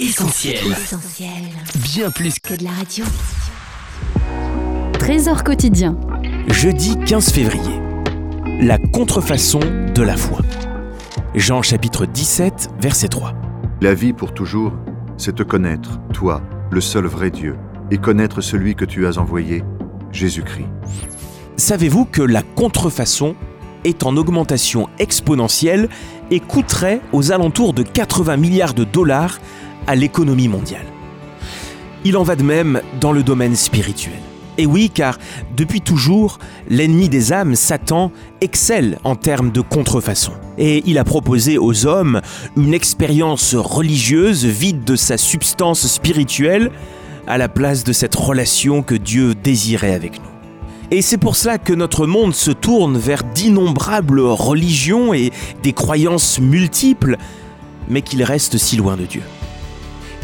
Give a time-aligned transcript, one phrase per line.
[0.00, 0.76] Essentiel.
[1.82, 3.04] Bien plus que de la radio.
[4.92, 5.96] Trésor quotidien.
[6.50, 7.80] Jeudi 15 février.
[8.60, 10.38] La contrefaçon de la foi.
[11.34, 13.34] Jean chapitre 17, verset 3.
[13.80, 14.72] La vie pour toujours,
[15.16, 17.56] c'est te connaître, toi, le seul vrai Dieu,
[17.90, 19.64] et connaître celui que tu as envoyé,
[20.12, 20.68] Jésus-Christ.
[21.56, 23.34] Savez-vous que la contrefaçon
[23.82, 25.88] est en augmentation exponentielle
[26.30, 29.40] et coûterait aux alentours de 80 milliards de dollars
[29.88, 30.86] à l'économie mondiale.
[32.04, 34.20] Il en va de même dans le domaine spirituel.
[34.58, 35.18] Et oui, car
[35.56, 36.38] depuis toujours,
[36.68, 40.32] l'ennemi des âmes, Satan, excelle en termes de contrefaçon.
[40.58, 42.20] Et il a proposé aux hommes
[42.56, 46.70] une expérience religieuse vide de sa substance spirituelle
[47.26, 50.28] à la place de cette relation que Dieu désirait avec nous.
[50.90, 55.30] Et c'est pour cela que notre monde se tourne vers d'innombrables religions et
[55.62, 57.16] des croyances multiples,
[57.88, 59.22] mais qu'il reste si loin de Dieu.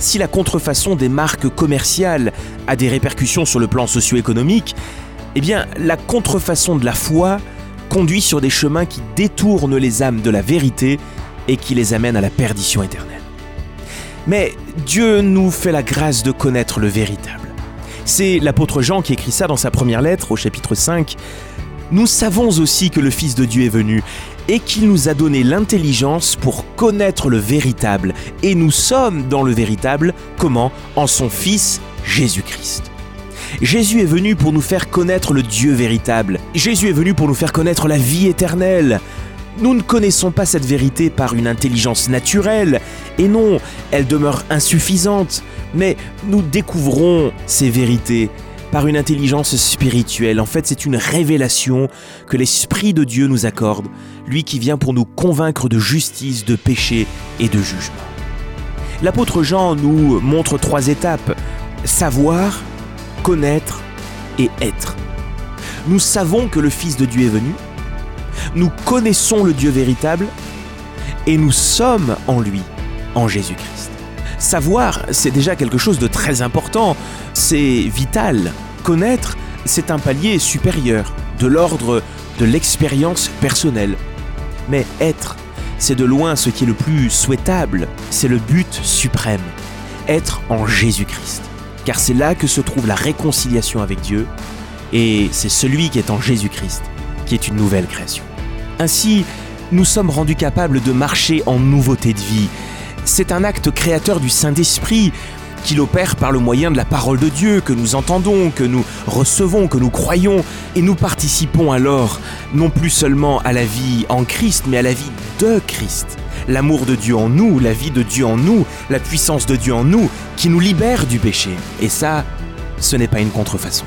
[0.04, 2.34] Si la contrefaçon des marques commerciales
[2.66, 4.76] a des répercussions sur le plan socio-économique,
[5.34, 7.38] eh bien la contrefaçon de la foi
[7.88, 11.00] conduit sur des chemins qui détournent les âmes de la vérité
[11.48, 13.22] et qui les amènent à la perdition éternelle.
[14.26, 14.52] Mais
[14.84, 17.48] Dieu nous fait la grâce de connaître le véritable.
[18.04, 21.16] C'est l'apôtre Jean qui écrit ça dans sa première lettre au chapitre 5.
[21.92, 24.02] Nous savons aussi que le Fils de Dieu est venu
[24.48, 28.14] et qu'il nous a donné l'intelligence pour connaître le véritable.
[28.42, 30.72] Et nous sommes dans le véritable, comment?
[30.96, 32.90] En son Fils Jésus-Christ.
[33.60, 36.40] Jésus est venu pour nous faire connaître le Dieu véritable.
[36.54, 39.00] Jésus est venu pour nous faire connaître la vie éternelle.
[39.58, 42.80] Nous ne connaissons pas cette vérité par une intelligence naturelle,
[43.18, 43.60] et non,
[43.92, 48.30] elle demeure insuffisante, mais nous découvrons ces vérités
[48.74, 50.40] par une intelligence spirituelle.
[50.40, 51.86] En fait, c'est une révélation
[52.26, 53.86] que l'Esprit de Dieu nous accorde,
[54.26, 57.06] lui qui vient pour nous convaincre de justice, de péché
[57.38, 57.94] et de jugement.
[59.00, 61.38] L'apôtre Jean nous montre trois étapes.
[61.84, 62.62] Savoir,
[63.22, 63.80] connaître
[64.40, 64.96] et être.
[65.86, 67.52] Nous savons que le Fils de Dieu est venu,
[68.56, 70.26] nous connaissons le Dieu véritable
[71.28, 72.62] et nous sommes en lui,
[73.14, 73.93] en Jésus-Christ.
[74.44, 76.98] Savoir, c'est déjà quelque chose de très important,
[77.32, 78.52] c'est vital.
[78.82, 82.02] Connaître, c'est un palier supérieur, de l'ordre
[82.38, 83.96] de l'expérience personnelle.
[84.68, 85.36] Mais être,
[85.78, 89.40] c'est de loin ce qui est le plus souhaitable, c'est le but suprême,
[90.08, 91.40] être en Jésus-Christ.
[91.86, 94.26] Car c'est là que se trouve la réconciliation avec Dieu,
[94.92, 96.82] et c'est celui qui est en Jésus-Christ
[97.24, 98.24] qui est une nouvelle création.
[98.78, 99.24] Ainsi,
[99.72, 102.48] nous sommes rendus capables de marcher en nouveauté de vie.
[103.04, 105.12] C'est un acte créateur du Saint-Esprit
[105.64, 108.84] qu'il opère par le moyen de la parole de Dieu que nous entendons, que nous
[109.06, 110.44] recevons, que nous croyons,
[110.76, 112.20] et nous participons alors
[112.52, 116.18] non plus seulement à la vie en Christ, mais à la vie de Christ.
[116.48, 119.74] L'amour de Dieu en nous, la vie de Dieu en nous, la puissance de Dieu
[119.74, 121.50] en nous, qui nous libère du péché.
[121.80, 122.24] Et ça,
[122.78, 123.86] ce n'est pas une contrefaçon.